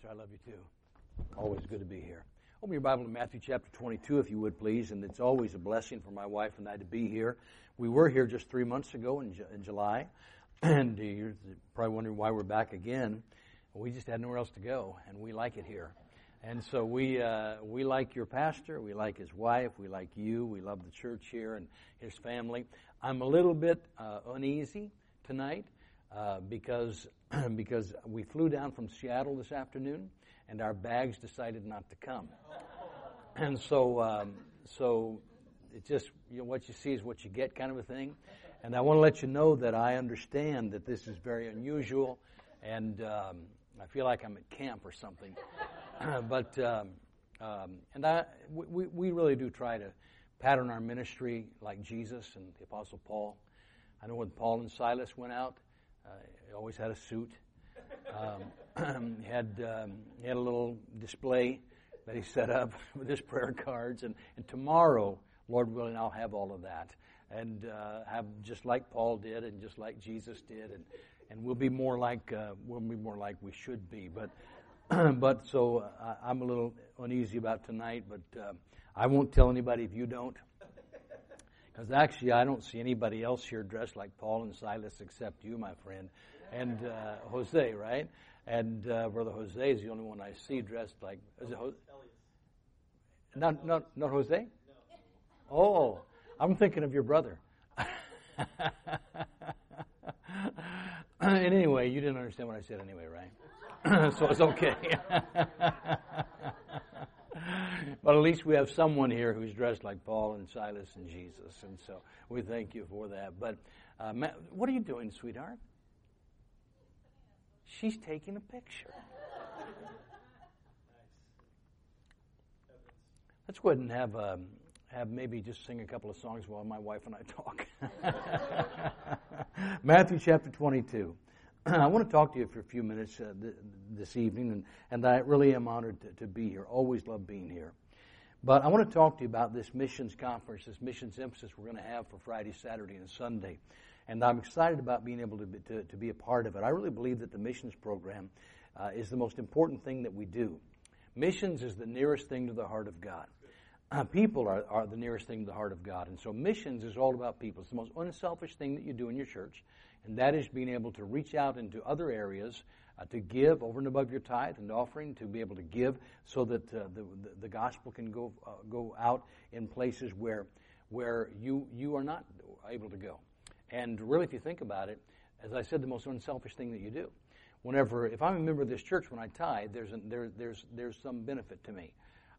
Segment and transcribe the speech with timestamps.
[0.00, 0.14] Pastor.
[0.14, 0.58] I love you too.
[1.36, 2.24] Always good to be here.
[2.62, 4.92] Open your Bible to Matthew chapter 22, if you would, please.
[4.92, 7.36] And it's always a blessing for my wife and I to be here.
[7.76, 10.06] We were here just three months ago in, in July,
[10.62, 11.34] and you're
[11.74, 13.22] probably wondering why we're back again.
[13.74, 15.92] We just had nowhere else to go, and we like it here.
[16.42, 20.46] And so we uh, we like your pastor, we like his wife, we like you,
[20.46, 21.66] we love the church here and
[22.00, 22.64] his family.
[23.02, 24.90] I'm a little bit uh, uneasy
[25.24, 25.64] tonight
[26.14, 27.06] uh, because
[27.56, 30.10] because we flew down from Seattle this afternoon,
[30.48, 32.28] and our bags decided not to come.
[33.36, 34.34] And so, um,
[34.66, 35.20] so
[35.72, 38.16] it's just you know, what you see is what you get, kind of a thing.
[38.64, 42.18] And I want to let you know that I understand that this is very unusual,
[42.60, 43.36] and um,
[43.80, 45.34] I feel like I'm at camp or something.
[46.28, 46.88] but um,
[47.40, 49.90] um, and I, we, we really do try to
[50.40, 53.36] pattern our ministry like Jesus and the Apostle Paul.
[54.02, 55.56] I know when Paul and Silas went out,
[56.46, 57.30] he always had a suit.
[58.16, 59.92] Um, had um,
[60.24, 61.60] had a little display
[62.06, 66.34] that he set up with his prayer cards, and, and tomorrow, Lord willing, I'll have
[66.34, 66.90] all of that,
[67.30, 70.84] and uh, have just like Paul did, and just like Jesus did, and
[71.30, 74.08] and we'll be more like uh, we'll be more like we should be.
[74.08, 74.30] But
[75.20, 78.52] but so uh, I'm a little uneasy about tonight, but uh,
[78.96, 80.36] I won't tell anybody if you don't.
[81.80, 85.56] Because actually, I don't see anybody else here dressed like Paul and Silas except you,
[85.56, 86.10] my friend,
[86.52, 88.06] and uh, Jose, right?
[88.46, 91.20] And uh, Brother Jose is the only one I see dressed like.
[91.40, 91.78] Is it Jose?
[93.34, 94.46] Not, not, not Jose?
[95.50, 95.56] No.
[95.56, 96.00] Oh,
[96.38, 97.38] I'm thinking of your brother.
[101.22, 104.12] anyway, you didn't understand what I said anyway, right?
[104.18, 104.76] so it's okay.
[108.02, 111.62] but at least we have someone here who's dressed like Paul and Silas and Jesus,
[111.62, 113.38] and so we thank you for that.
[113.38, 113.58] But
[113.98, 115.58] uh, Matt, what are you doing, sweetheart?
[117.66, 118.94] She's taking a picture.
[123.46, 124.46] Let's go ahead and have um,
[124.88, 127.66] have maybe just sing a couple of songs while my wife and I talk.
[129.82, 131.14] Matthew chapter 22.
[131.66, 133.52] I want to talk to you for a few minutes uh, th-
[133.90, 136.64] this evening, and, and I really am honored to, to, be here.
[136.64, 137.74] Always love being here.
[138.42, 141.66] But I want to talk to you about this missions conference, this missions emphasis we're
[141.66, 143.58] going to have for Friday, Saturday, and Sunday.
[144.08, 146.62] And I'm excited about being able to be, to, to be a part of it.
[146.62, 148.30] I really believe that the missions program
[148.74, 150.58] uh, is the most important thing that we do.
[151.14, 153.26] Missions is the nearest thing to the heart of God.
[153.92, 156.08] Uh, people are, are the nearest thing to the heart of God.
[156.08, 157.60] And so missions is all about people.
[157.60, 159.62] It's the most unselfish thing that you do in your church
[160.06, 162.62] and that is being able to reach out into other areas
[162.98, 165.96] uh, to give over and above your tithe and offering, to be able to give
[166.24, 167.04] so that uh, the,
[167.40, 170.46] the, gospel can go, uh, go out in places where,
[170.90, 172.24] where you, you are not
[172.68, 173.18] able to go.
[173.70, 175.00] And really, if you think about it,
[175.42, 177.10] as I said, the most unselfish thing that you do.
[177.62, 180.64] Whenever, if I'm a member of this church when I tithe, there's, a, there, there's,
[180.74, 181.92] there's some benefit to me.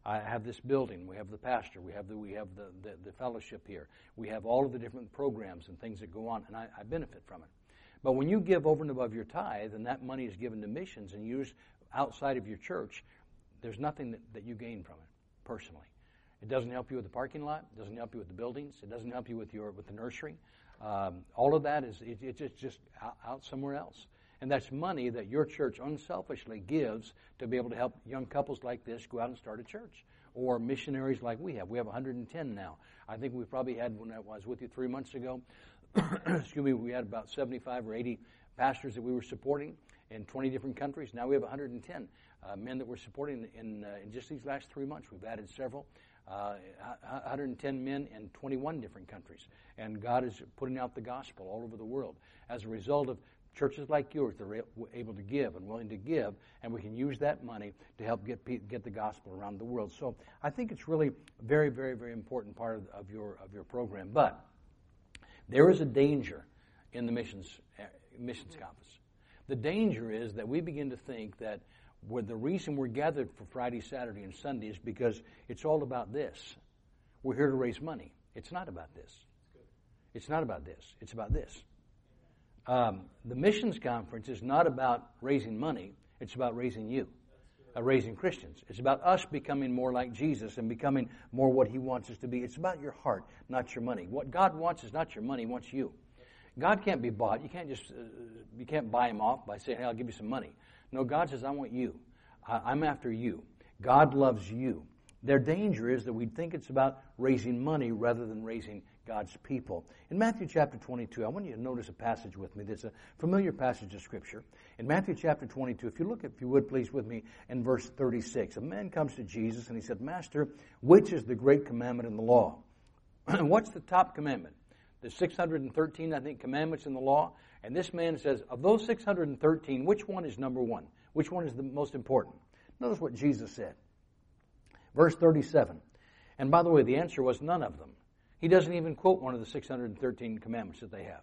[0.04, 1.06] I have this building.
[1.06, 1.80] We have the pastor.
[1.80, 3.88] We have the we have the, the, the, fellowship here.
[4.16, 6.82] We have all of the different programs and things that go on, and I, I,
[6.82, 7.48] benefit from it.
[8.02, 10.66] But when you give over and above your tithe, and that money is given to
[10.66, 11.54] missions and used
[11.94, 13.04] outside of your church,
[13.60, 15.08] there's nothing that, that you gain from it
[15.44, 15.86] personally.
[16.42, 17.66] It doesn't help you with the parking lot.
[17.76, 18.74] It doesn't help you with the buildings.
[18.82, 20.36] It doesn't help you with your with the nursery.
[20.80, 24.06] Um, all of that is it, it's just, out, out somewhere else.
[24.42, 28.58] And that's money that your church unselfishly gives to be able to help young couples
[28.64, 30.04] like this go out and start a church.
[30.34, 31.68] Or missionaries like we have.
[31.68, 32.78] We have 110 now.
[33.08, 35.40] I think we probably had, when I was with you three months ago,
[35.94, 38.18] excuse me, we had about 75 or 80
[38.56, 39.76] pastors that we were supporting
[40.10, 41.10] in 20 different countries.
[41.14, 42.08] Now we have 110
[42.42, 45.12] uh, men that we're supporting in, uh, in just these last three months.
[45.12, 45.86] We've added several.
[46.26, 46.54] Uh,
[47.02, 49.46] 110 men in 21 different countries.
[49.78, 52.16] And God is putting out the gospel all over the world
[52.48, 53.18] as a result of
[53.54, 54.64] churches like yours that are
[54.94, 58.24] able to give and willing to give, and we can use that money to help
[58.26, 59.92] get get the gospel around the world.
[59.92, 63.52] So I think it's really a very, very, very important part of, of your of
[63.52, 64.10] your program.
[64.12, 64.44] But
[65.48, 66.44] there is a danger
[66.92, 67.84] in the missions uh,
[68.18, 68.98] missions conference.
[69.48, 71.60] The danger is that we begin to think that
[72.08, 76.56] the reason we're gathered for Friday, Saturday, and Sunday is because it's all about this.
[77.22, 78.12] We're here to raise money.
[78.34, 79.14] It's not about this.
[80.14, 80.94] It's not about this.
[81.00, 81.64] It's about this.
[82.66, 87.08] Um, the missions conference is not about raising money, it's about raising you,
[87.76, 88.62] uh, raising Christians.
[88.68, 92.28] It's about us becoming more like Jesus and becoming more what He wants us to
[92.28, 92.40] be.
[92.40, 94.06] It's about your heart, not your money.
[94.08, 95.92] What God wants is not your money, He wants you.
[96.58, 97.42] God can't be bought.
[97.42, 98.02] You can't just, uh,
[98.56, 100.52] you can't buy Him off by saying, hey, I'll give you some money.
[100.92, 101.98] No, God says, I want you.
[102.46, 103.42] I, I'm after you.
[103.80, 104.84] God loves you.
[105.22, 109.84] Their danger is that we think it's about raising money rather than raising God's people.
[110.10, 112.92] In Matthew chapter 22, I want you to notice a passage with me that's a
[113.18, 114.44] familiar passage of Scripture.
[114.78, 117.90] In Matthew chapter 22, if you look, if you would please with me, in verse
[117.90, 120.48] 36, a man comes to Jesus and he said, Master,
[120.80, 122.58] which is the great commandment in the law?
[123.26, 124.54] What's the top commandment?
[125.00, 127.32] The 613, I think, commandments in the law.
[127.64, 130.86] And this man says, of those 613, which one is number one?
[131.12, 132.36] Which one is the most important?
[132.78, 133.74] Notice what Jesus said.
[134.94, 135.80] Verse 37.
[136.38, 137.90] And by the way, the answer was none of them.
[138.42, 141.22] He doesn't even quote one of the 613 commandments that they have.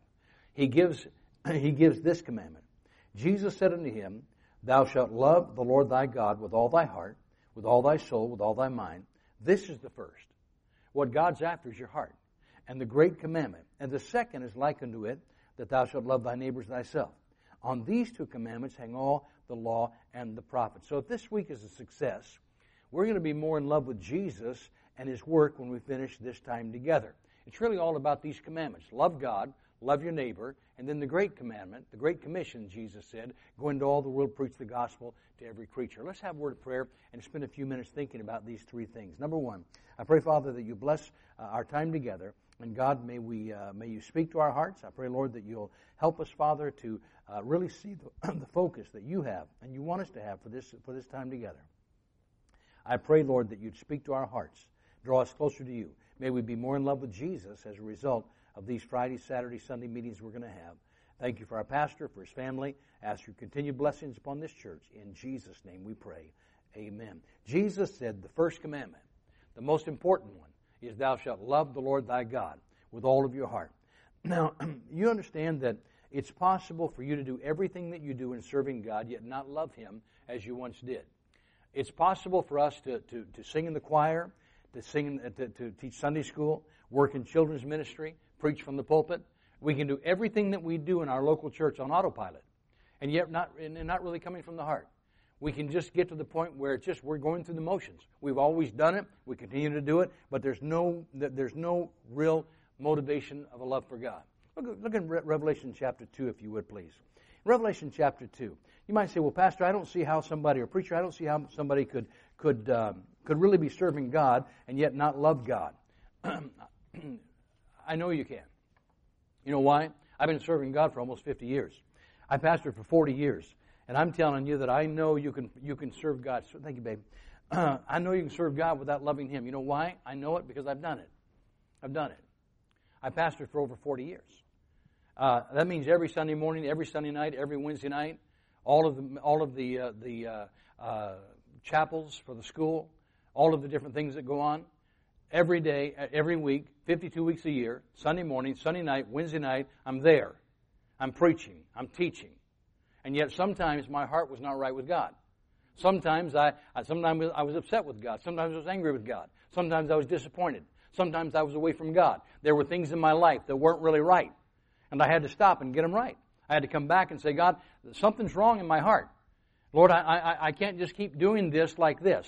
[0.54, 1.06] He gives,
[1.52, 2.64] he gives this commandment.
[3.14, 4.24] Jesus said unto him,
[4.64, 7.18] Thou shalt love the Lord thy God with all thy heart,
[7.56, 9.04] with all thy soul, with all thy mind.
[9.42, 10.26] This is the first.
[10.94, 12.16] What God's after is your heart.
[12.70, 13.66] And the great commandment.
[13.82, 15.20] And the second is like unto it,
[15.58, 17.12] that thou shalt love thy neighbors thyself.
[17.62, 20.88] On these two commandments hang all the law and the prophets.
[20.88, 22.40] So if this week is a success,
[22.92, 24.70] we're going to be more in love with Jesus
[25.00, 27.16] and His work when we finish this time together.
[27.48, 29.52] It's really all about these commandments love God,
[29.82, 33.86] love your neighbor, and then the great commandment, the great commission, Jesus said, go into
[33.86, 36.04] all the world, preach the gospel to every creature.
[36.04, 38.86] Let's have a word of prayer and spend a few minutes thinking about these three
[38.86, 39.20] things.
[39.20, 39.64] Number one,
[39.98, 42.36] I pray, Father, that you bless uh, our time together.
[42.62, 44.84] And God, may we uh, may you speak to our hearts.
[44.84, 47.00] I pray, Lord, that you'll help us, Father, to
[47.34, 50.42] uh, really see the, the focus that you have and you want us to have
[50.42, 51.64] for this for this time together.
[52.86, 54.66] I pray, Lord, that you'd speak to our hearts,
[55.10, 55.90] draw us closer to you.
[56.20, 59.58] May we be more in love with Jesus as a result of these Friday, Saturday,
[59.58, 60.76] Sunday meetings we're going to have.
[61.20, 62.76] Thank you for our pastor, for his family.
[63.02, 64.84] Ask your continued blessings upon this church.
[64.94, 66.32] In Jesus' name we pray.
[66.78, 67.22] Amen.
[67.44, 69.02] Jesus said the first commandment,
[69.56, 72.60] the most important one, is thou shalt love the Lord thy God
[72.92, 73.72] with all of your heart.
[74.24, 74.54] Now,
[74.94, 75.78] you understand that
[76.12, 79.50] it's possible for you to do everything that you do in serving God, yet not
[79.50, 81.02] love him as you once did.
[81.74, 84.32] It's possible for us to, to, to sing in the choir,
[84.74, 89.22] to sing, to, to teach Sunday school, work in children's ministry, preach from the pulpit.
[89.62, 92.44] We can do everything that we do in our local church on autopilot,
[93.02, 94.88] and yet not, and not really coming from the heart.
[95.42, 98.02] We can just get to the point where it's just we're going through the motions.
[98.20, 99.06] We've always done it.
[99.26, 102.46] We continue to do it, but there's no there's no real
[102.78, 104.22] motivation of a love for God.
[104.58, 106.92] Look, look in Revelation chapter two, if you would please.
[107.46, 108.56] Revelation chapter 2.
[108.88, 111.26] You might say, well, Pastor, I don't see how somebody, or preacher, I don't see
[111.26, 112.08] how somebody could,
[112.38, 115.76] could, um, could really be serving God and yet not love God.
[117.88, 118.42] I know you can.
[119.46, 119.92] You know why?
[120.20, 121.74] I've been serving God for almost 50 years.
[122.28, 123.46] I pastored for 40 years.
[123.88, 126.44] And I'm telling you that I know you can, you can serve God.
[126.64, 127.02] Thank you, babe.
[127.52, 129.46] I know you can serve God without loving Him.
[129.46, 129.98] You know why?
[130.08, 131.10] I know it because I've done it.
[131.84, 132.24] I've done it.
[133.04, 134.44] I pastored for over 40 years.
[135.16, 138.20] Uh, that means every Sunday morning, every Sunday night, every Wednesday night,
[138.66, 140.46] all of the all of the uh, the uh,
[140.80, 141.16] uh,
[141.64, 142.90] chapels for the school,
[143.34, 144.64] all of the different things that go on,
[145.32, 149.68] every day, uh, every week, 52 weeks a year, Sunday morning, Sunday night, Wednesday night,
[149.86, 150.36] I'm there,
[151.00, 152.32] I'm preaching, I'm teaching,
[153.04, 155.14] and yet sometimes my heart was not right with God.
[155.78, 158.22] Sometimes I, I sometimes I was upset with God.
[158.22, 159.30] Sometimes I was angry with God.
[159.54, 160.66] Sometimes I was disappointed.
[160.92, 162.22] Sometimes I was away from God.
[162.42, 164.32] There were things in my life that weren't really right.
[164.92, 166.18] And I had to stop and get them right.
[166.50, 167.58] I had to come back and say, God,
[167.94, 169.10] something's wrong in my heart.
[169.72, 172.28] Lord, I, I, I can't just keep doing this like this.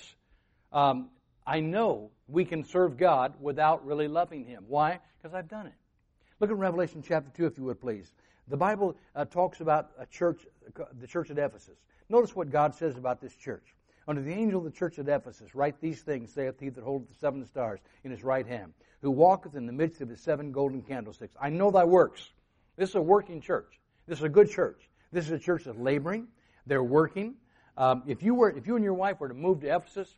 [0.71, 1.09] Um,
[1.45, 4.65] I know we can serve God without really loving Him.
[4.67, 4.99] Why?
[5.17, 5.73] Because I've done it.
[6.39, 8.13] Look at Revelation chapter 2, if you would please.
[8.47, 10.45] The Bible uh, talks about a church,
[10.99, 11.77] the church at Ephesus.
[12.09, 13.75] Notice what God says about this church.
[14.07, 17.09] Under the angel of the church at Ephesus, write these things, saith he that holdeth
[17.09, 20.51] the seven stars in his right hand, who walketh in the midst of his seven
[20.51, 21.35] golden candlesticks.
[21.39, 22.31] I know thy works
[22.77, 23.79] this is a working church.
[24.07, 24.89] This is a good church.
[25.11, 26.27] This is a church that's laboring.
[26.65, 27.35] They're working.
[27.77, 30.15] Um, if you were, if you and your wife were to move to Ephesus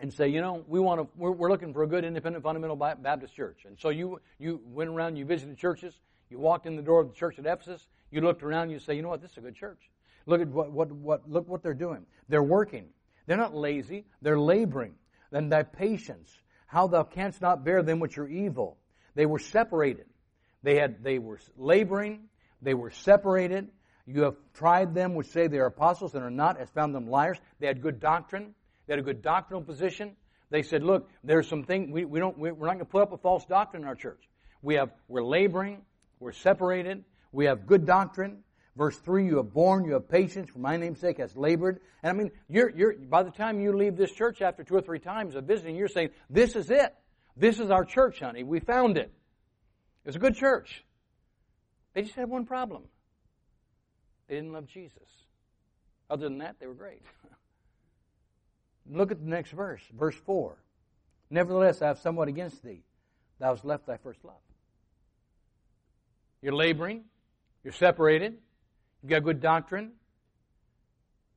[0.00, 2.76] and say, you know, we want to, we're, we're looking for a good independent fundamental
[2.76, 5.94] Baptist church, and so you you went around, you visited churches,
[6.30, 8.94] you walked in the door of the church at Ephesus, you looked around, you say,
[8.94, 9.90] you know what, this is a good church.
[10.26, 12.04] Look at what what what look what they're doing.
[12.28, 12.88] They're working.
[13.26, 14.04] They're not lazy.
[14.22, 14.94] They're laboring.
[15.30, 16.30] Then thy patience,
[16.66, 18.78] how thou canst not bear them which are evil.
[19.14, 20.06] They were separated.
[20.62, 22.28] They had they were laboring,
[22.62, 23.68] they were separated.
[24.06, 27.08] You have tried them which say they are apostles and are not, has found them
[27.08, 27.36] liars.
[27.58, 28.54] They had good doctrine.
[28.88, 30.16] They had a good doctrinal position.
[30.50, 33.12] They said, look, there's some things, we, we don't, we're not going to put up
[33.12, 34.26] a false doctrine in our church.
[34.62, 35.82] We have, we're laboring,
[36.18, 38.38] we're separated, we have good doctrine.
[38.76, 41.80] Verse 3, you have borne, you have patience, for my name's sake has labored.
[42.02, 44.80] And I mean, you're, you're, by the time you leave this church after two or
[44.80, 46.94] three times of visiting, you're saying, this is it.
[47.36, 48.42] This is our church, honey.
[48.42, 49.12] We found it.
[50.04, 50.84] It was a good church.
[51.92, 52.84] They just had one problem.
[54.28, 55.08] They didn't love Jesus.
[56.08, 57.02] Other than that, they were great.
[58.90, 60.56] Look at the next verse, verse 4.
[61.30, 62.82] Nevertheless, I have somewhat against thee.
[63.38, 64.40] Thou hast left thy first love.
[66.40, 67.04] You're laboring,
[67.64, 68.38] you're separated,
[69.02, 69.92] you've got good doctrine,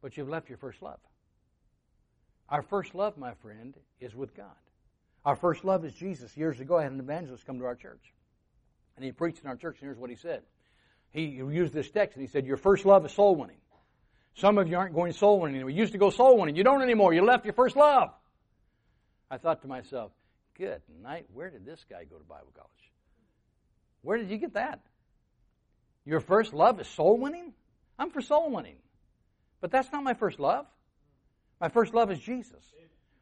[0.02, 1.00] but you've left your first love.
[2.50, 4.48] Our first love, my friend, is with God.
[5.24, 6.36] Our first love is Jesus.
[6.36, 8.14] Years ago, I had an evangelist come to our church.
[8.96, 10.42] And he preached in our church, and here's what he said.
[11.12, 13.58] He used this text, and he said, Your first love is soul winning.
[14.36, 15.72] Some of you aren't going soul winning anymore.
[15.72, 16.56] You used to go soul winning.
[16.56, 17.14] You don't anymore.
[17.14, 18.10] You left your first love.
[19.30, 20.12] I thought to myself,
[20.58, 21.26] Good night.
[21.34, 22.92] Where did this guy go to Bible college?
[24.02, 24.80] Where did you get that?
[26.06, 27.54] Your first love is soul winning?
[27.98, 28.78] I'm for soul winning.
[29.60, 30.66] But that's not my first love.
[31.60, 32.64] My first love is Jesus.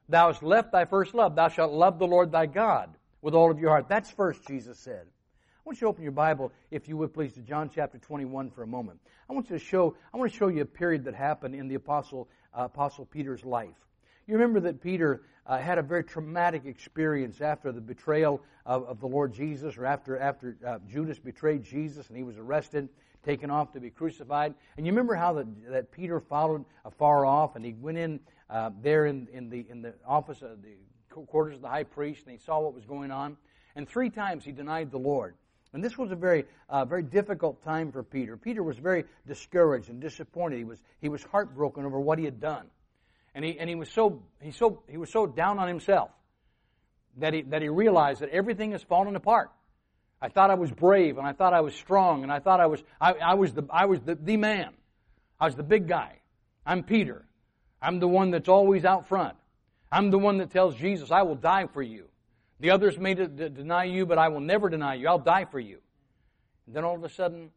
[0.07, 1.35] Thou hast left thy first love.
[1.35, 2.89] Thou shalt love the Lord thy God
[3.21, 3.87] with all of your heart.
[3.89, 5.05] That's first, Jesus said.
[5.69, 8.49] I want you to open your Bible, if you would please, to John chapter 21
[8.49, 8.99] for a moment.
[9.29, 11.67] I want you to show, I want to show you a period that happened in
[11.67, 13.75] the Apostle, uh, Apostle Peter's life.
[14.25, 18.99] You remember that Peter uh, had a very traumatic experience after the betrayal of, of
[18.99, 22.89] the Lord Jesus, or after, after uh, Judas betrayed Jesus and he was arrested
[23.23, 24.55] taken off to be crucified.
[24.75, 28.71] And you remember how the, that Peter followed afar off, and he went in uh,
[28.81, 30.77] there in, in, the, in the office of the
[31.27, 33.37] quarters of the high priest, and he saw what was going on.
[33.75, 35.35] And three times he denied the Lord.
[35.73, 38.37] And this was a very, uh, very difficult time for Peter.
[38.37, 40.57] Peter was very discouraged and disappointed.
[40.57, 42.65] He was, he was heartbroken over what he had done.
[43.35, 46.09] And he, and he, was so, he, so, he was so down on himself
[47.17, 49.51] that he, that he realized that everything has fallen apart.
[50.21, 52.65] I thought I was brave and I thought I was strong and I thought I
[52.65, 54.71] was, I, I was, the, I was the, the man.
[55.39, 56.17] I was the big guy.
[56.65, 57.25] I'm Peter.
[57.81, 59.37] I'm the one that's always out front.
[59.91, 62.08] I'm the one that tells Jesus, I will die for you.
[62.59, 65.07] The others may de- de- deny you, but I will never deny you.
[65.07, 65.79] I'll die for you.
[66.67, 67.51] And then all of a sudden,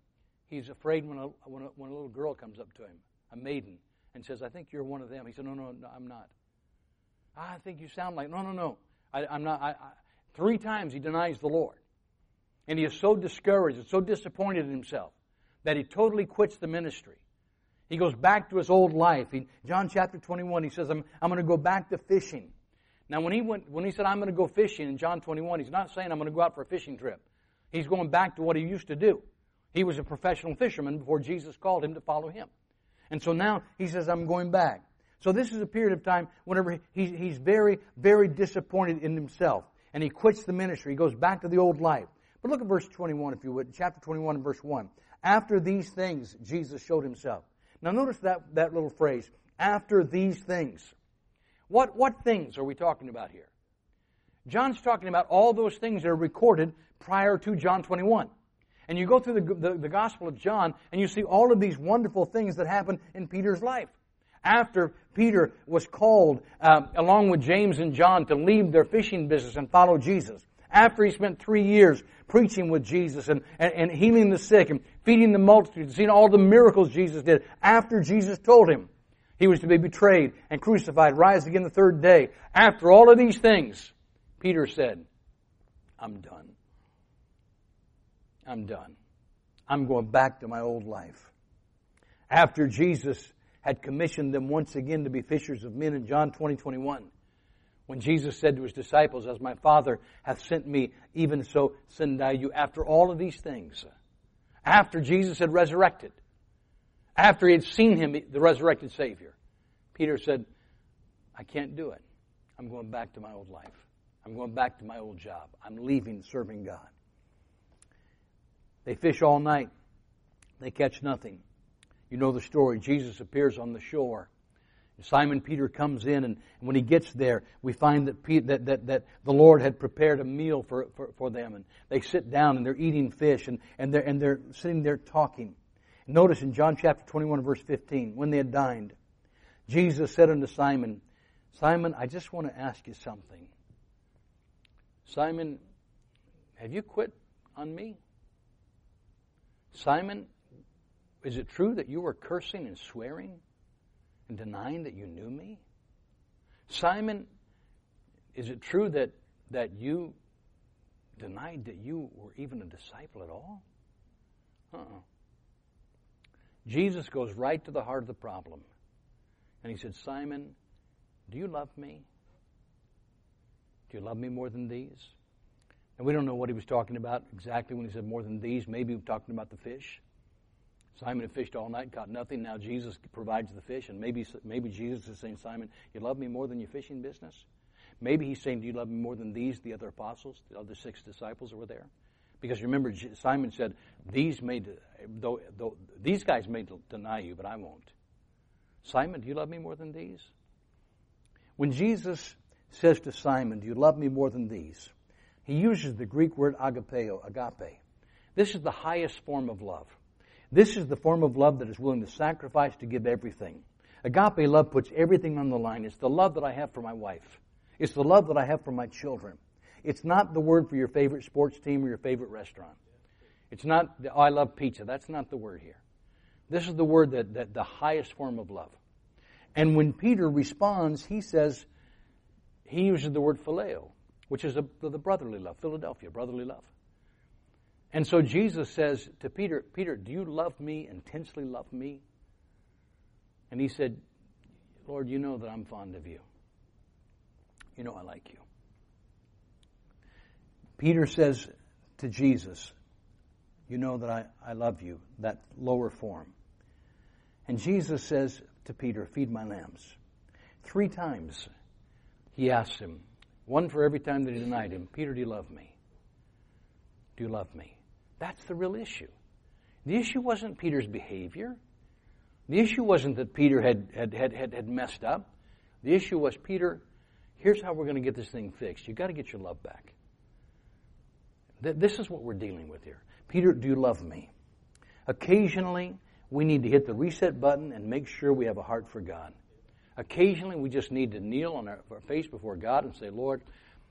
[0.48, 2.96] he's afraid when a, when a, when a little girl comes up to him,
[3.32, 3.78] a maiden,
[4.14, 5.26] and says, I think you're one of them.
[5.26, 6.28] He said, No, no, no I'm not.
[7.36, 8.78] Ah, I think you sound like, no, no, no.
[9.12, 9.60] I, am not.
[9.62, 9.74] I, I,
[10.34, 11.76] three times he denies the Lord.
[12.68, 15.12] And he is so discouraged and so disappointed in himself
[15.64, 17.16] that he totally quits the ministry.
[17.88, 19.28] He goes back to his old life.
[19.32, 22.50] He, John chapter 21, he says, I'm, I'm going to go back to fishing.
[23.08, 25.60] Now, when he, went, when he said, I'm going to go fishing in John 21,
[25.60, 27.20] he's not saying I'm going to go out for a fishing trip.
[27.70, 29.22] He's going back to what he used to do.
[29.74, 32.48] He was a professional fisherman before Jesus called him to follow him.
[33.10, 34.82] And so now he says, I'm going back.
[35.20, 39.64] So this is a period of time whenever he, he's very, very disappointed in himself.
[39.94, 40.92] And he quits the ministry.
[40.92, 42.08] He goes back to the old life.
[42.40, 44.88] But look at verse 21, if you would, chapter 21 and verse 1.
[45.22, 47.44] After these things, Jesus showed himself.
[47.80, 50.82] Now notice that, that little phrase, after these things.
[51.72, 53.48] What, what things are we talking about here?
[54.46, 58.28] John's talking about all those things that are recorded prior to John 21.
[58.88, 61.60] And you go through the, the, the, Gospel of John and you see all of
[61.60, 63.88] these wonderful things that happened in Peter's life.
[64.44, 69.56] After Peter was called, um, along with James and John, to leave their fishing business
[69.56, 70.46] and follow Jesus.
[70.70, 74.80] After he spent three years preaching with Jesus and, and, and healing the sick and
[75.04, 78.90] feeding the multitudes, and seeing all the miracles Jesus did, after Jesus told him
[79.42, 83.18] he was to be betrayed and crucified, rise again the third day, after all of
[83.18, 83.92] these things,
[84.38, 85.04] Peter said,
[85.98, 86.50] I'm done.
[88.46, 88.94] I'm done.
[89.68, 91.28] I'm going back to my old life.
[92.30, 93.20] After Jesus
[93.62, 97.02] had commissioned them once again to be fishers of men in John 20, 21,
[97.86, 102.22] when Jesus said to his disciples, As my Father hath sent me, even so send
[102.22, 102.52] I you.
[102.52, 103.84] After all of these things,
[104.64, 106.12] after Jesus had resurrected,
[107.16, 109.34] after he had seen him, the resurrected Savior,
[109.94, 110.44] Peter said,
[111.36, 112.02] I can't do it.
[112.58, 113.66] I'm going back to my old life.
[114.24, 115.48] I'm going back to my old job.
[115.64, 116.78] I'm leaving serving God.
[118.84, 119.70] They fish all night.
[120.60, 121.40] They catch nothing.
[122.10, 122.78] You know the story.
[122.78, 124.28] Jesus appears on the shore.
[125.02, 129.04] Simon Peter comes in, and when he gets there, we find that, that, that, that
[129.24, 131.54] the Lord had prepared a meal for, for, for them.
[131.54, 134.98] And they sit down and they're eating fish, and, and, they're, and they're sitting there
[134.98, 135.56] talking.
[136.06, 138.92] Notice in John chapter 21, verse 15, when they had dined,
[139.68, 141.00] Jesus said unto Simon,
[141.60, 143.46] Simon, I just want to ask you something.
[145.04, 145.58] Simon,
[146.54, 147.12] have you quit
[147.56, 147.98] on me?
[149.74, 150.26] Simon,
[151.22, 153.38] is it true that you were cursing and swearing?
[154.32, 155.58] and denying that you knew me?
[156.68, 157.26] Simon,
[158.34, 159.10] is it true that,
[159.50, 160.14] that you
[161.18, 163.62] denied that you were even a disciple at all?
[164.72, 165.00] Uh-uh.
[166.66, 168.60] Jesus goes right to the heart of the problem.
[169.64, 170.54] And he said, Simon,
[171.30, 172.02] do you love me?
[173.90, 175.08] Do you love me more than these?
[175.98, 178.40] And we don't know what he was talking about exactly when he said more than
[178.40, 178.66] these.
[178.66, 180.00] Maybe he was talking about the fish.
[180.98, 182.42] Simon had fished all night, caught nothing.
[182.42, 186.28] Now Jesus provides the fish, and maybe maybe Jesus is saying, Simon, you love me
[186.28, 187.34] more than your fishing business.
[188.00, 190.74] Maybe he's saying, Do you love me more than these, the other apostles, the other
[190.74, 191.86] six disciples that were there?
[192.42, 193.72] Because remember, Simon said,
[194.12, 194.62] These may,
[195.20, 197.90] though, though, these guys may deny you, but I won't.
[198.82, 200.20] Simon, do you love me more than these?
[201.56, 202.34] When Jesus
[202.72, 204.90] says to Simon, Do you love me more than these?
[205.44, 207.78] He uses the Greek word agapeo, agape.
[208.34, 209.86] This is the highest form of love.
[210.50, 213.62] This is the form of love that is willing to sacrifice to give everything.
[214.02, 215.84] Agape love puts everything on the line.
[215.84, 217.38] It's the love that I have for my wife.
[217.78, 219.38] It's the love that I have for my children.
[219.84, 222.76] It's not the word for your favorite sports team or your favorite restaurant.
[223.50, 224.84] It's not, the, oh, I love pizza.
[224.84, 225.76] That's not the word here.
[226.48, 228.70] This is the word that, that the highest form of love.
[229.54, 231.64] And when Peter responds, he says,
[232.64, 233.90] he uses the word phileo,
[234.28, 236.64] which is a, the brotherly love, Philadelphia, brotherly love.
[237.92, 242.00] And so Jesus says to Peter, Peter, do you love me, intensely love me?
[243.50, 243.98] And he said,
[244.86, 246.20] Lord, you know that I'm fond of you.
[247.76, 248.41] You know I like you.
[250.82, 251.46] Peter says
[251.98, 252.72] to Jesus,
[253.68, 256.26] You know that I, I love you, that lower form.
[257.46, 259.80] And Jesus says to Peter, Feed my lambs.
[260.64, 261.48] Three times
[262.34, 262.98] he asks him,
[263.46, 265.72] one for every time that he denied him, Peter, do you love me?
[267.16, 267.76] Do you love me?
[268.18, 269.10] That's the real issue.
[269.86, 271.54] The issue wasn't Peter's behavior.
[272.48, 275.30] The issue wasn't that Peter had, had, had, had, messed up.
[275.84, 276.82] The issue was, Peter,
[277.36, 278.88] here's how we're going to get this thing fixed.
[278.88, 279.92] You've got to get your love back.
[281.62, 283.00] This is what we're dealing with here.
[283.28, 284.30] Peter, do you love me?
[285.06, 285.94] Occasionally,
[286.30, 289.00] we need to hit the reset button and make sure we have a heart for
[289.00, 289.32] God.
[289.96, 293.42] Occasionally, we just need to kneel on our, our face before God and say, Lord,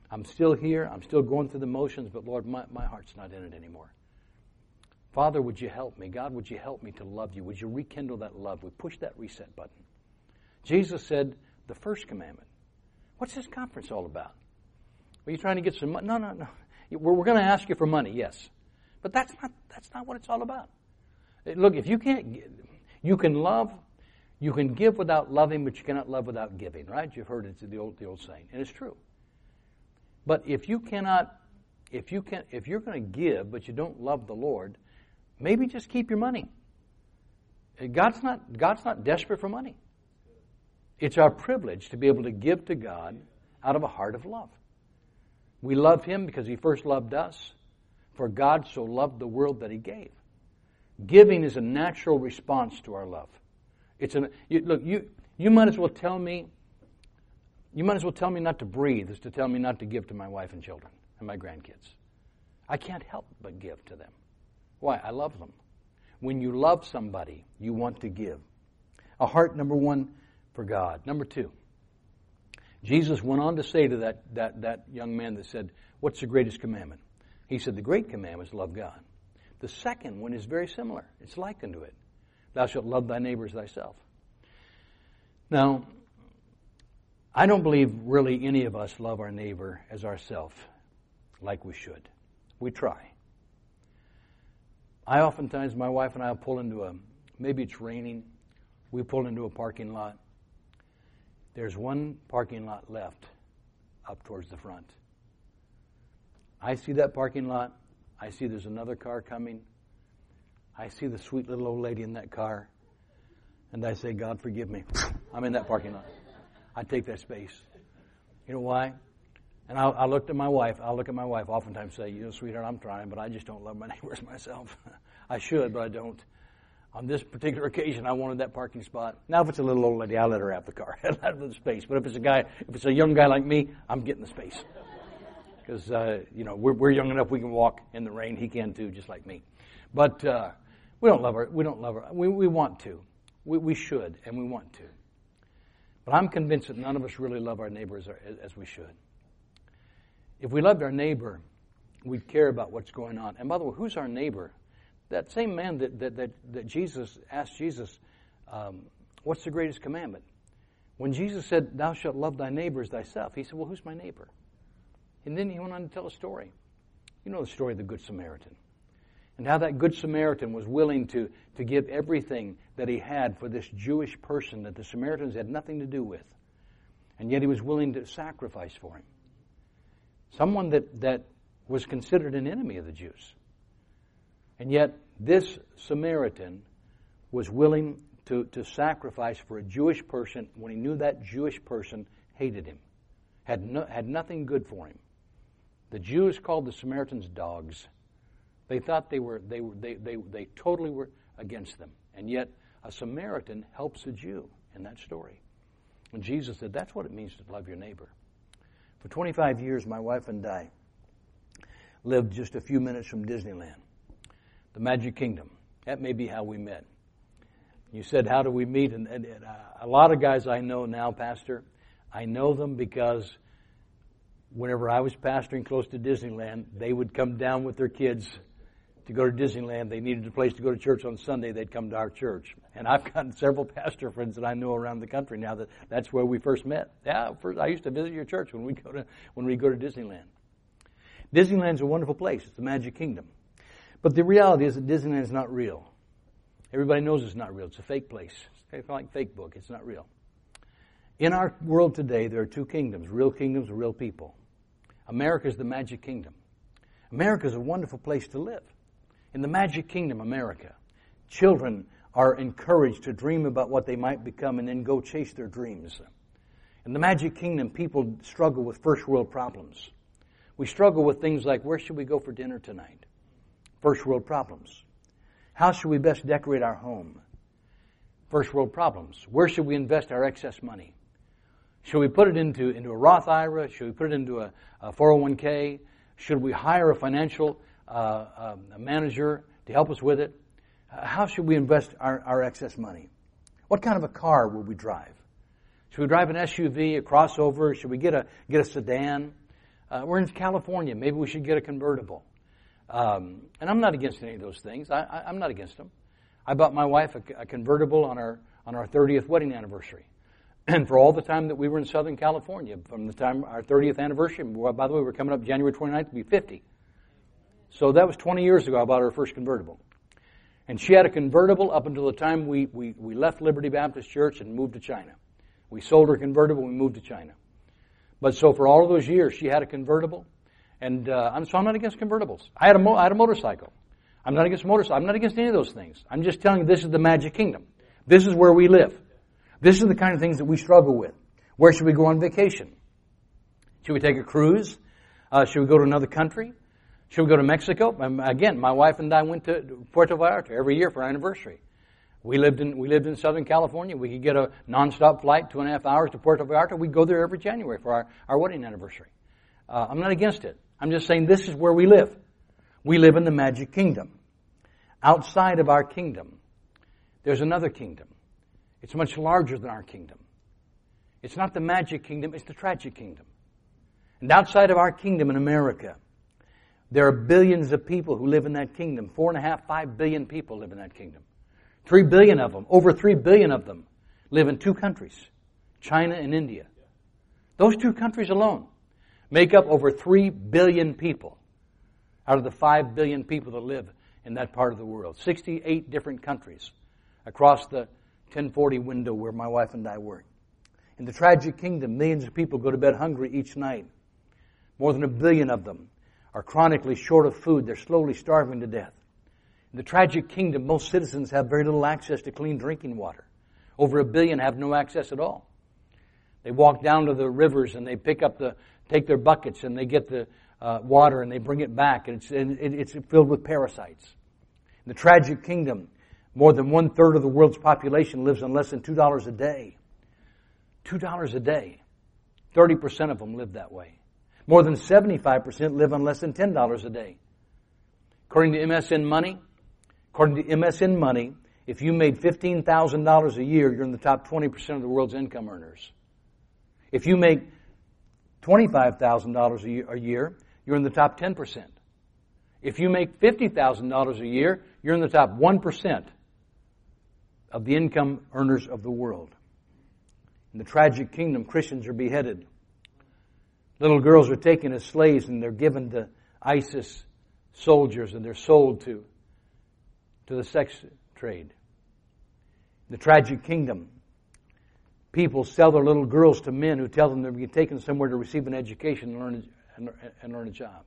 [0.09, 0.89] I'm still here.
[0.91, 3.93] I'm still going through the motions, but Lord, my, my heart's not in it anymore.
[5.13, 6.07] Father, would you help me?
[6.07, 7.43] God, would you help me to love you?
[7.43, 8.63] Would you rekindle that love?
[8.63, 9.83] We push that reset button.
[10.63, 11.35] Jesus said
[11.67, 12.47] the first commandment.
[13.17, 14.33] What's this conference all about?
[15.27, 16.07] Are you trying to get some money?
[16.07, 16.47] No, no, no.
[16.91, 18.49] We're, we're going to ask you for money, yes.
[19.01, 20.69] But that's not, that's not what it's all about.
[21.45, 22.37] Look, if you can't,
[23.01, 23.71] you can love,
[24.39, 27.09] you can give without loving, but you cannot love without giving, right?
[27.15, 28.95] You've heard it, the old, the old saying, and it's true.
[30.27, 31.35] But if you cannot,
[31.91, 34.77] if you can, if you're going to give, but you don't love the Lord,
[35.41, 36.47] Maybe just keep your money.
[37.81, 39.75] Uh, God's not, God's not desperate for money.
[40.99, 43.19] It's our privilege to be able to give to God
[43.63, 44.49] out of a heart of love.
[45.61, 47.53] We love Him because He first loved us.
[48.13, 50.11] For God so loved the world that He gave.
[51.05, 53.29] Giving is a natural response to our love.
[53.99, 56.47] It's an, you, look, you, you might as well tell me,
[57.73, 59.85] you might as well tell me not to breathe as to tell me not to
[59.85, 61.95] give to my wife and children and my grandkids.
[62.67, 64.11] I can't help but give to them.
[64.79, 64.99] Why?
[65.03, 65.53] I love them.
[66.19, 68.39] When you love somebody, you want to give.
[69.19, 70.09] A heart, number one,
[70.53, 71.01] for God.
[71.05, 71.51] Number two,
[72.83, 76.27] Jesus went on to say to that, that, that young man that said, What's the
[76.27, 77.01] greatest commandment?
[77.47, 78.99] He said, The great commandment is love God.
[79.59, 81.05] The second one is very similar.
[81.21, 81.93] It's like unto it.
[82.53, 83.95] Thou shalt love thy neighbor as thyself.
[85.49, 85.85] Now,
[87.33, 90.53] I don't believe really any of us love our neighbor as ourself
[91.41, 92.09] like we should.
[92.59, 93.11] We try.
[95.05, 96.93] I oftentimes, my wife and I will pull into a,
[97.39, 98.23] maybe it's raining,
[98.91, 100.17] we pull into a parking lot.
[101.53, 103.25] There's one parking lot left
[104.09, 104.89] up towards the front.
[106.61, 107.75] I see that parking lot.
[108.19, 109.61] I see there's another car coming.
[110.77, 112.69] I see the sweet little old lady in that car.
[113.73, 114.83] And I say, God, forgive me.
[115.33, 116.05] I'm in that parking lot.
[116.75, 117.61] I take that space.
[118.47, 118.93] You know why?
[119.69, 120.77] And I, I looked at my wife.
[120.81, 123.45] I look at my wife oftentimes say, you know, sweetheart, I'm trying, but I just
[123.45, 124.77] don't love my neighbors myself.
[125.29, 126.21] I should, but I don't.
[126.93, 129.17] On this particular occasion, I wanted that parking spot.
[129.29, 131.53] Now, if it's a little old lady, I'll let her have the car, have the
[131.53, 131.85] space.
[131.85, 134.27] But if it's a guy, if it's a young guy like me, I'm getting the
[134.27, 134.63] space.
[135.57, 138.35] Because, uh, you know, we're, we're young enough we can walk in the rain.
[138.35, 139.41] He can too, just like me.
[139.93, 140.51] But uh,
[140.99, 141.47] we don't love her.
[141.49, 142.05] We don't love her.
[142.11, 143.01] We, we want to.
[143.45, 144.83] We, we should, and we want to.
[146.03, 148.91] But I'm convinced that none of us really love our neighbors as, as we should.
[150.41, 151.39] If we loved our neighbor,
[152.03, 153.35] we'd care about what's going on.
[153.39, 154.51] And by the way, who's our neighbor?
[155.11, 157.99] That same man that, that, that, that Jesus asked Jesus,
[158.51, 158.81] um,
[159.23, 160.23] What's the greatest commandment?
[160.97, 163.93] When Jesus said, Thou shalt love thy neighbor as thyself, he said, Well, who's my
[163.93, 164.27] neighbor?
[165.25, 166.51] And then he went on to tell a story.
[167.23, 168.55] You know the story of the Good Samaritan.
[169.37, 173.47] And how that Good Samaritan was willing to, to give everything that he had for
[173.47, 176.23] this Jewish person that the Samaritans had nothing to do with.
[177.19, 179.03] And yet he was willing to sacrifice for him
[180.37, 181.25] someone that, that
[181.67, 183.33] was considered an enemy of the Jews.
[184.61, 186.61] And yet, this Samaritan
[187.31, 192.05] was willing to, to sacrifice for a Jewish person when he knew that Jewish person
[192.35, 192.77] hated him,
[193.43, 194.99] had, no, had nothing good for him.
[195.89, 197.87] The Jews called the Samaritans dogs.
[198.67, 201.89] They thought they were, they, were, they, they, they totally were against them.
[202.13, 202.47] And yet,
[202.83, 205.41] a Samaritan helps a Jew in that story.
[206.13, 208.09] And Jesus said, that's what it means to love your neighbor.
[208.99, 210.69] For 25 years, my wife and I
[212.03, 213.80] lived just a few minutes from Disneyland,
[214.73, 215.49] the Magic Kingdom.
[215.85, 216.85] That may be how we met.
[217.91, 218.93] You said, How do we meet?
[218.93, 219.49] And, and, and uh,
[219.81, 221.63] a lot of guys I know now, Pastor,
[222.13, 223.29] I know them because
[224.53, 228.29] whenever I was pastoring close to Disneyland, they would come down with their kids
[229.07, 229.89] to go to Disneyland.
[229.89, 231.51] They needed a place to go to church on Sunday.
[231.51, 232.55] They'd come to our church.
[232.75, 236.13] And I've got several pastor friends that I know around the country now that that's
[236.13, 236.93] where we first met.
[237.05, 239.69] Yeah, first, I used to visit your church when we go to when we go
[239.69, 240.25] to Disneyland.
[241.33, 242.43] Disneyland's a wonderful place.
[242.43, 243.25] It's the Magic Kingdom.
[244.01, 245.91] But the reality is that Disneyland is not real.
[246.73, 247.67] Everybody knows it's not real.
[247.67, 248.33] It's a fake place.
[248.71, 249.53] It's like fake book.
[249.55, 250.07] It's not real.
[251.19, 254.35] In our world today, there are two kingdoms real kingdoms, real people.
[255.07, 256.33] America is the magic kingdom.
[257.11, 258.63] America is a wonderful place to live.
[259.33, 260.73] In the magic kingdom, America,
[261.29, 265.47] children are encouraged to dream about what they might become and then go chase their
[265.47, 266.01] dreams.
[266.85, 269.91] In the magic kingdom, people struggle with first world problems.
[270.57, 273.05] We struggle with things like where should we go for dinner tonight?
[273.81, 274.83] First world problems.
[275.53, 277.19] How should we best decorate our home?
[278.29, 279.25] First world problems.
[279.29, 280.93] Where should we invest our excess money?
[281.83, 283.69] Should we put it into, into a Roth IRA?
[283.69, 285.79] Should we put it into a, a 401k?
[286.15, 290.39] Should we hire a financial uh, um, a manager to help us with it?
[290.87, 293.09] How should we invest our, our excess money?
[293.67, 295.13] What kind of a car will we drive?
[295.89, 297.75] Should we drive an SUV, a crossover?
[297.75, 299.33] Should we get a, get a sedan?
[299.89, 300.95] Uh, we're in California.
[300.95, 302.23] Maybe we should get a convertible.
[302.91, 304.91] Um, and I'm not against any of those things.
[304.91, 305.91] I, am not against them.
[306.45, 310.05] I bought my wife a, a, convertible on our on our 30th wedding anniversary,
[310.67, 313.63] and for all the time that we were in Southern California, from the time our
[313.63, 314.43] 30th anniversary.
[314.43, 316.63] By the way, we're coming up January 29th to be 50.
[317.69, 318.81] So that was 20 years ago.
[318.81, 319.79] I bought her first convertible,
[320.67, 324.09] and she had a convertible up until the time we we, we left Liberty Baptist
[324.09, 325.13] Church and moved to China.
[325.69, 326.63] We sold her convertible.
[326.63, 327.31] We moved to China.
[328.19, 330.25] But so for all of those years, she had a convertible
[330.81, 332.41] and uh, I'm, so I'm not against convertibles.
[332.57, 333.71] I had, a mo- I had a motorcycle.
[334.25, 334.97] I'm not against motorcycle.
[334.97, 336.03] I'm not against any of those things.
[336.09, 337.67] I'm just telling you this is the magic kingdom.
[338.07, 338.99] This is where we live.
[339.61, 341.13] This is the kind of things that we struggle with.
[341.55, 342.75] Where should we go on vacation?
[343.85, 344.77] Should we take a cruise?
[345.31, 346.53] Uh, should we go to another country?
[347.09, 347.95] Should we go to Mexico?
[347.99, 351.59] Um, again, my wife and I went to Puerto Vallarta every year for our anniversary.
[352.23, 353.97] We lived in we lived in Southern California.
[353.97, 356.77] We could get a nonstop flight, two and a half hours to Puerto Vallarta.
[356.77, 359.07] We'd go there every January for our, our wedding anniversary.
[359.67, 360.59] Uh, I'm not against it.
[360.81, 362.13] I'm just saying this is where we live.
[362.83, 364.17] We live in the magic kingdom.
[365.03, 366.39] Outside of our kingdom,
[367.23, 368.07] there's another kingdom.
[368.81, 370.17] It's much larger than our kingdom.
[371.21, 373.25] It's not the magic kingdom, it's the tragic kingdom.
[374.21, 375.95] And outside of our kingdom in America,
[376.89, 379.11] there are billions of people who live in that kingdom.
[379.15, 381.21] Four and a half, five billion people live in that kingdom.
[381.85, 383.85] Three billion of them, over three billion of them,
[384.31, 385.27] live in two countries
[385.79, 386.65] China and India.
[387.57, 388.67] Those two countries alone
[389.31, 391.37] make up over 3 billion people
[392.27, 393.89] out of the 5 billion people that live
[394.25, 395.17] in that part of the world.
[395.17, 396.69] 68 different countries
[397.25, 397.87] across the
[398.27, 400.25] 1040 window where my wife and I work.
[400.99, 403.87] In the tragic kingdom, millions of people go to bed hungry each night.
[404.77, 405.89] More than a billion of them
[406.33, 407.65] are chronically short of food.
[407.65, 408.93] They're slowly starving to death.
[409.73, 413.25] In the tragic kingdom, most citizens have very little access to clean drinking water.
[413.77, 415.49] Over a billion have no access at all.
[416.43, 418.55] They walk down to the rivers and they pick up the
[418.91, 420.27] take their buckets and they get the
[420.61, 424.05] uh, water and they bring it back, and it's, and it's filled with parasites.
[424.85, 425.87] In the tragic kingdom,
[426.35, 429.77] more than one third of the world's population lives on less than $2 a day.
[430.85, 431.81] $2 a day.
[432.55, 433.99] 30% of them live that way.
[434.47, 437.17] More than 75% live on less than $10 a day.
[438.29, 439.37] According to MSN Money,
[440.13, 441.33] according to MSN Money,
[441.67, 445.49] if you made $15,000 a year, you're in the top 20% of the world's income
[445.49, 445.91] earners.
[446.91, 447.41] If you make
[448.41, 451.65] $25,000 a year, you're in the top 10%.
[452.61, 456.05] If you make $50,000 a year, you're in the top 1%
[457.51, 459.29] of the income earners of the world.
[460.53, 462.45] In the tragic kingdom, Christians are beheaded.
[463.79, 466.07] Little girls are taken as slaves and they're given to
[466.41, 467.03] ISIS
[467.53, 469.03] soldiers and they're sold to,
[470.27, 470.75] to the sex
[471.15, 471.53] trade.
[472.89, 473.89] In the tragic kingdom,
[475.11, 478.15] people sell their little girls to men who tell them they're being taken somewhere to
[478.15, 479.89] receive an education and learn a, and,
[480.21, 480.83] and learn a job.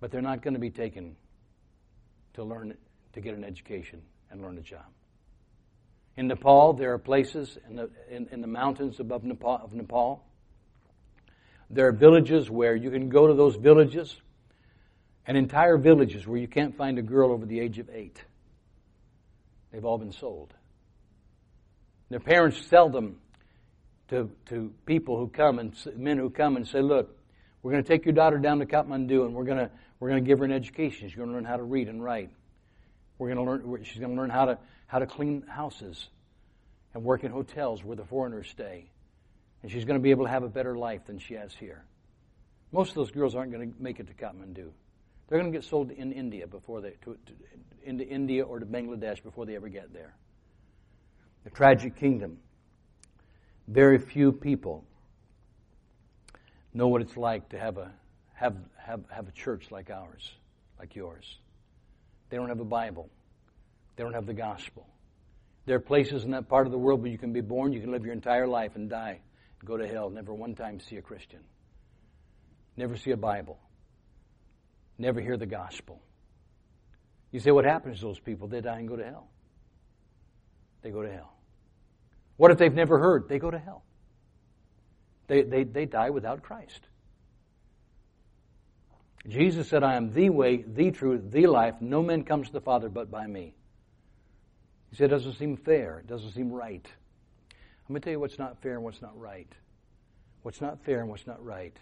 [0.00, 1.16] But they're not going to be taken
[2.34, 2.76] to learn
[3.12, 4.86] to get an education and learn a job.
[6.16, 10.24] In Nepal, there are places in the, in, in the mountains above Nepal, of Nepal.
[11.70, 14.14] There are villages where you can go to those villages,
[15.26, 18.22] and entire villages where you can't find a girl over the age of eight.
[19.70, 20.52] They've all been sold.
[22.12, 23.16] Their parents sell them
[24.08, 27.16] to, to people who come and men who come and say, look,
[27.62, 30.22] we're going to take your daughter down to Kathmandu and we're going to, we're going
[30.22, 31.08] to give her an education.
[31.08, 32.28] She's going to learn how to read and write.
[33.16, 36.08] We're going to learn, she's going to learn how to, how to clean houses
[36.92, 38.90] and work in hotels where the foreigners stay.
[39.62, 41.82] And she's going to be able to have a better life than she has here.
[42.72, 44.68] Most of those girls aren't going to make it to Kathmandu.
[45.28, 47.32] They're going to get sold in India before they, to, to,
[47.84, 50.14] into India or to Bangladesh before they ever get there.
[51.44, 52.38] The tragic kingdom.
[53.68, 54.84] Very few people
[56.74, 57.92] know what it's like to have a
[58.34, 60.32] have have have a church like ours,
[60.78, 61.38] like yours.
[62.30, 63.08] They don't have a Bible.
[63.96, 64.86] They don't have the gospel.
[65.66, 67.80] There are places in that part of the world where you can be born, you
[67.80, 69.20] can live your entire life and die,
[69.60, 71.40] and go to hell, never one time see a Christian.
[72.76, 73.58] Never see a Bible.
[74.98, 76.00] Never hear the gospel.
[77.30, 78.48] You say, what happens to those people?
[78.48, 79.28] They die and go to hell.
[80.82, 81.32] They go to hell.
[82.36, 83.28] What if they've never heard?
[83.28, 83.82] They go to hell.
[85.28, 86.80] They, they, they die without Christ.
[89.28, 91.76] Jesus said, I am the way, the truth, the life.
[91.80, 93.54] No man comes to the Father but by me.
[94.90, 96.00] He said, it doesn't seem fair.
[96.00, 96.86] It doesn't seem right.
[97.88, 99.50] I'm going to tell you what's not fair and what's not right.
[100.42, 101.76] What's not fair and what's not right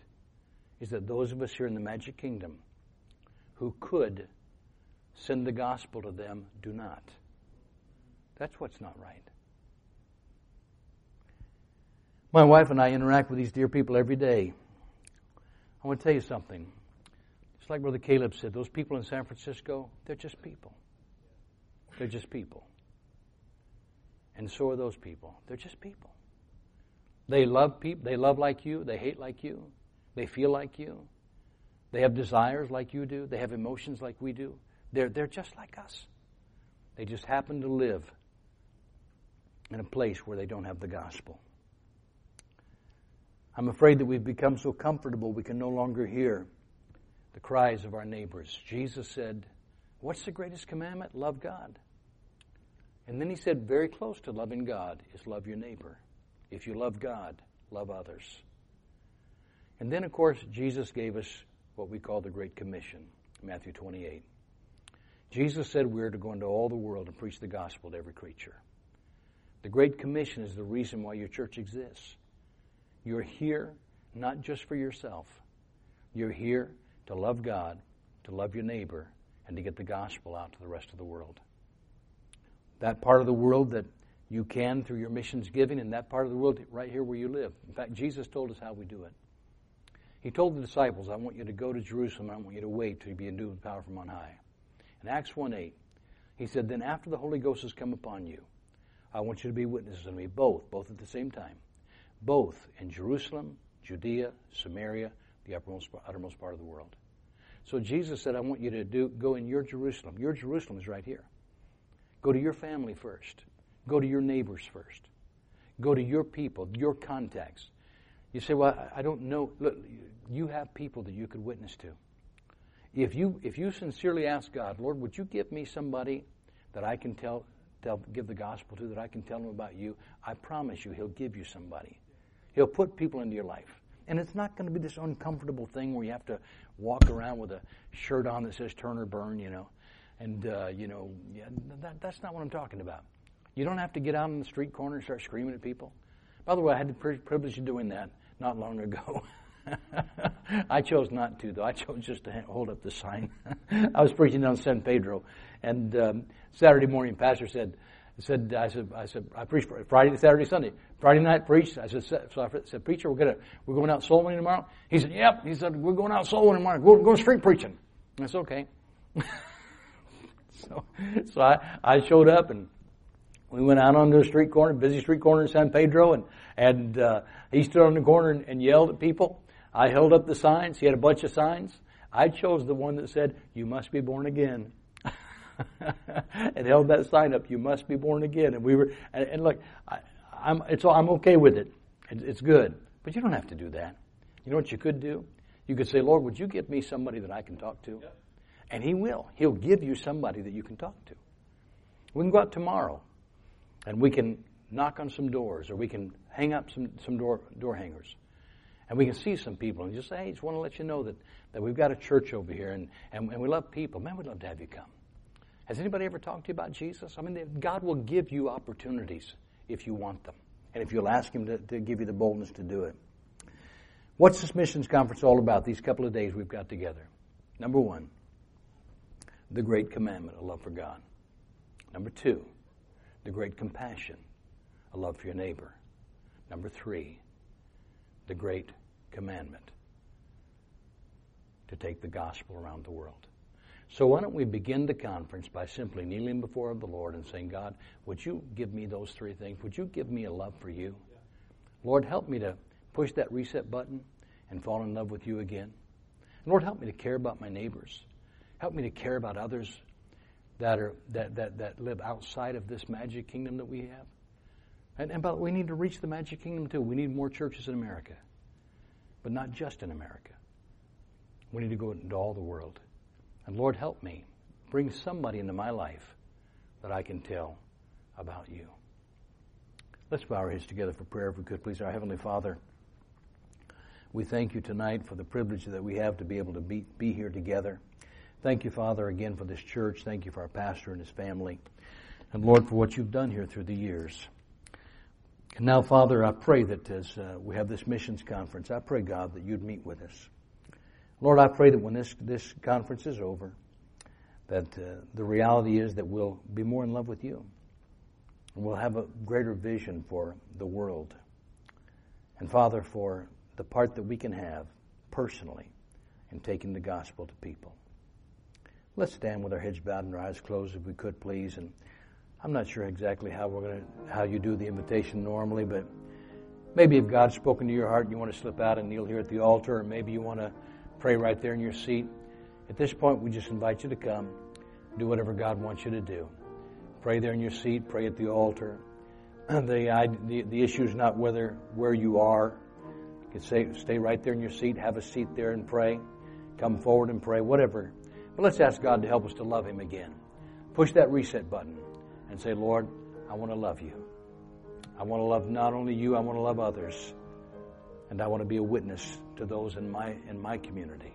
[0.81, 2.59] is that those of us here in the magic kingdom
[3.55, 4.29] who could
[5.15, 7.03] send the gospel to them do not.
[8.41, 9.23] That's what's not right.
[12.33, 14.55] My wife and I interact with these dear people every day.
[15.85, 16.67] I want to tell you something.
[17.61, 20.73] It's like Brother Caleb said, those people in San Francisco, they're just people.
[21.99, 22.65] They're just people.
[24.37, 25.39] And so are those people.
[25.47, 26.11] They're just people.
[27.29, 29.63] They love people, they love like you, they hate like you,
[30.15, 31.07] they feel like you.
[31.93, 34.55] They have desires like you do, they have emotions like we do.
[34.95, 36.07] They're, they're just like us.
[36.97, 38.11] They just happen to live
[39.71, 41.39] in a place where they don't have the gospel.
[43.57, 46.47] I'm afraid that we've become so comfortable we can no longer hear
[47.35, 48.59] the cries of our neighbors.
[48.67, 49.47] Jesus said,
[50.01, 51.15] What's the greatest commandment?
[51.15, 51.79] Love God.
[53.07, 55.99] And then he said, very close to loving God is love your neighbor.
[56.51, 58.23] If you love God, love others.
[59.81, 61.27] And then, of course, Jesus gave us
[61.75, 63.01] what we call the Great Commission,
[63.43, 64.23] Matthew 28.
[65.33, 68.13] Jesus said we're to go into all the world and preach the gospel to every
[68.13, 68.55] creature.
[69.63, 72.17] The Great Commission is the reason why your church exists.
[73.05, 73.73] You're here
[74.15, 75.27] not just for yourself.
[76.15, 76.71] You're here
[77.07, 77.79] to love God,
[78.25, 79.09] to love your neighbor,
[79.47, 81.39] and to get the gospel out to the rest of the world.
[82.81, 83.85] That part of the world that
[84.31, 87.19] you can through your missions giving, and that part of the world right here where
[87.19, 87.53] you live.
[87.69, 89.13] In fact, Jesus told us how we do it.
[90.21, 92.69] He told the disciples, I want you to go to Jerusalem, I want you to
[92.69, 94.37] wait till you be endued with power from on high.
[95.03, 95.75] In Acts 1 8,
[96.37, 98.43] he said, Then after the Holy Ghost has come upon you,
[99.13, 101.57] I want you to be witnesses of me, both, both at the same time,
[102.23, 105.11] both in Jerusalem, Judea, Samaria,
[105.45, 106.95] the uppermost, uttermost part of the world.
[107.65, 110.17] So Jesus said, I want you to do, go in your Jerusalem.
[110.19, 111.25] Your Jerusalem is right here.
[112.23, 113.43] Go to your family first.
[113.89, 115.03] Go to your neighbors first.
[115.81, 117.71] Go to your people, your contacts.
[118.33, 119.51] You say, well, I don't know.
[119.59, 119.77] Look,
[120.31, 121.89] you have people that you could witness to.
[122.95, 126.25] If you, if you sincerely ask God, Lord, would you give me somebody
[126.73, 127.45] that I can tell,
[127.83, 130.93] tell, give the gospel to, that I can tell them about you, I promise you,
[130.93, 131.99] He'll give you somebody.
[132.53, 133.81] He'll put people into your life.
[134.09, 136.39] And it's not going to be this uncomfortable thing where you have to
[136.79, 137.61] walk around with a
[137.93, 139.69] shirt on that says turn or burn, you know.
[140.19, 141.45] And, uh, you know, yeah,
[141.81, 143.05] that, that's not what I'm talking about.
[143.55, 145.93] You don't have to get out on the street corner and start screaming at people.
[146.45, 149.23] By the way, I had the privilege of doing that not long ago.
[150.71, 151.65] I chose not to, though.
[151.65, 153.31] I chose just to hold up the sign.
[153.95, 155.23] I was preaching down San Pedro,
[155.63, 157.77] and um, Saturday morning, pastor said,
[158.19, 160.73] said, I said, I said, I preached Friday, Saturday, Sunday.
[161.01, 161.79] Friday night preached.
[161.79, 164.67] I said, so I said, preacher, we're gonna, we're going out soul winning tomorrow.
[164.89, 165.45] He said, yep.
[165.45, 166.81] He said, we're going out soul winning tomorrow.
[166.81, 167.79] We're going street preaching.
[168.17, 168.67] That's okay.
[170.53, 170.85] so,
[171.33, 172.69] so I, I showed up and
[173.51, 176.25] we went out onto a street corner, busy street corner in San Pedro, and
[176.57, 179.43] and uh, he stood on the corner and, and yelled at people.
[179.73, 180.79] I held up the signs.
[180.79, 181.79] He had a bunch of signs.
[182.13, 184.73] I chose the one that said, "You must be born again."
[186.57, 189.45] and held that sign up, "You must be born again." And we were, and, and
[189.45, 189.99] look, I,
[190.45, 191.73] am it's I'm okay with it.
[192.11, 192.23] it.
[192.23, 193.97] It's good, but you don't have to do that.
[194.45, 195.25] You know what you could do?
[195.69, 198.17] You could say, "Lord, would you give me somebody that I can talk to?" Yep.
[198.73, 199.29] And He will.
[199.37, 201.15] He'll give you somebody that you can talk to.
[202.15, 203.01] We can go out tomorrow
[203.87, 207.41] and we can knock on some doors or we can hang up some, some door,
[207.59, 208.17] door hangers.
[208.91, 210.85] And we can see some people and just say, hey, just want to let you
[210.85, 211.15] know that,
[211.53, 214.01] that we've got a church over here and, and, and we love people.
[214.01, 214.91] Man, we'd love to have you come.
[215.67, 217.15] Has anybody ever talked to you about Jesus?
[217.17, 219.33] I mean, God will give you opportunities
[219.69, 220.35] if you want them
[220.75, 222.97] and if you'll ask Him to, to give you the boldness to do it.
[224.17, 227.07] What's this missions conference all about, these couple of days we've got together?
[227.61, 228.11] Number one,
[229.53, 231.01] the great commandment, a love for God.
[231.95, 232.45] Number two,
[233.23, 234.17] the great compassion,
[234.93, 235.73] a love for your neighbor.
[236.51, 237.21] Number three,
[238.27, 238.71] the great
[239.11, 239.71] commandment
[241.69, 243.27] to take the gospel around the world.
[243.93, 247.49] So why don't we begin the conference by simply kneeling before the Lord and saying,
[247.49, 247.75] God,
[248.07, 249.61] would you give me those three things?
[249.63, 250.95] Would you give me a love for you?
[251.83, 252.57] Lord, help me to
[252.93, 254.01] push that reset button
[254.51, 255.73] and fall in love with you again.
[256.47, 258.05] Lord, help me to care about my neighbors.
[258.59, 259.81] Help me to care about others
[260.59, 264.07] that are that, that, that live outside of this magic kingdom that we have.
[264.99, 266.81] And, and but we need to reach the magic kingdom too.
[266.81, 268.15] We need more churches in America.
[269.23, 270.33] But not just in America.
[271.53, 272.79] We need to go into all the world.
[273.47, 274.25] And Lord, help me.
[274.71, 276.15] Bring somebody into my life
[276.83, 277.59] that I can tell
[278.17, 278.67] about you.
[280.11, 281.81] Let's bow our heads together for prayer, if we could, please.
[281.81, 282.59] Our Heavenly Father,
[284.13, 286.85] we thank you tonight for the privilege that we have to be able to be,
[286.99, 287.79] be here together.
[288.43, 290.03] Thank you, Father, again for this church.
[290.05, 291.59] Thank you for our pastor and his family.
[292.33, 294.29] And Lord, for what you've done here through the years.
[295.61, 299.03] And now, Father, I pray that as uh, we have this missions conference, I pray,
[299.03, 300.31] God, that you'd meet with us.
[301.21, 303.53] Lord, I pray that when this, this conference is over,
[304.49, 307.45] that uh, the reality is that we'll be more in love with you.
[308.55, 311.13] And we'll have a greater vision for the world.
[312.39, 314.65] And Father, for the part that we can have
[315.11, 315.69] personally
[316.33, 317.75] in taking the gospel to people.
[318.97, 321.59] Let's stand with our heads bowed and our eyes closed if we could, please.
[321.59, 321.71] And
[322.43, 325.85] I'm not sure exactly how we're going to, how you do the invitation normally, but
[326.75, 329.05] maybe if God's spoken to your heart and you want to slip out and kneel
[329.05, 330.51] here at the altar, or maybe you want to
[331.01, 332.07] Pray right there in your seat.
[332.69, 334.29] At this point, we just invite you to come.
[334.99, 336.29] Do whatever God wants you to do.
[337.01, 337.89] Pray there in your seat.
[337.89, 338.79] Pray at the altar.
[339.49, 342.55] The, the, the issue is not whether where you are.
[343.25, 344.79] You can say, stay right there in your seat.
[344.79, 345.99] Have a seat there and pray.
[346.57, 347.41] Come forward and pray.
[347.41, 347.93] Whatever.
[348.37, 350.15] But let's ask God to help us to love Him again.
[350.75, 351.79] Push that reset button
[352.31, 352.89] and say, Lord,
[353.29, 353.93] I want to love you.
[354.99, 357.13] I want to love not only you, I want to love others.
[358.11, 361.13] And I want to be a witness to those in my, in my community.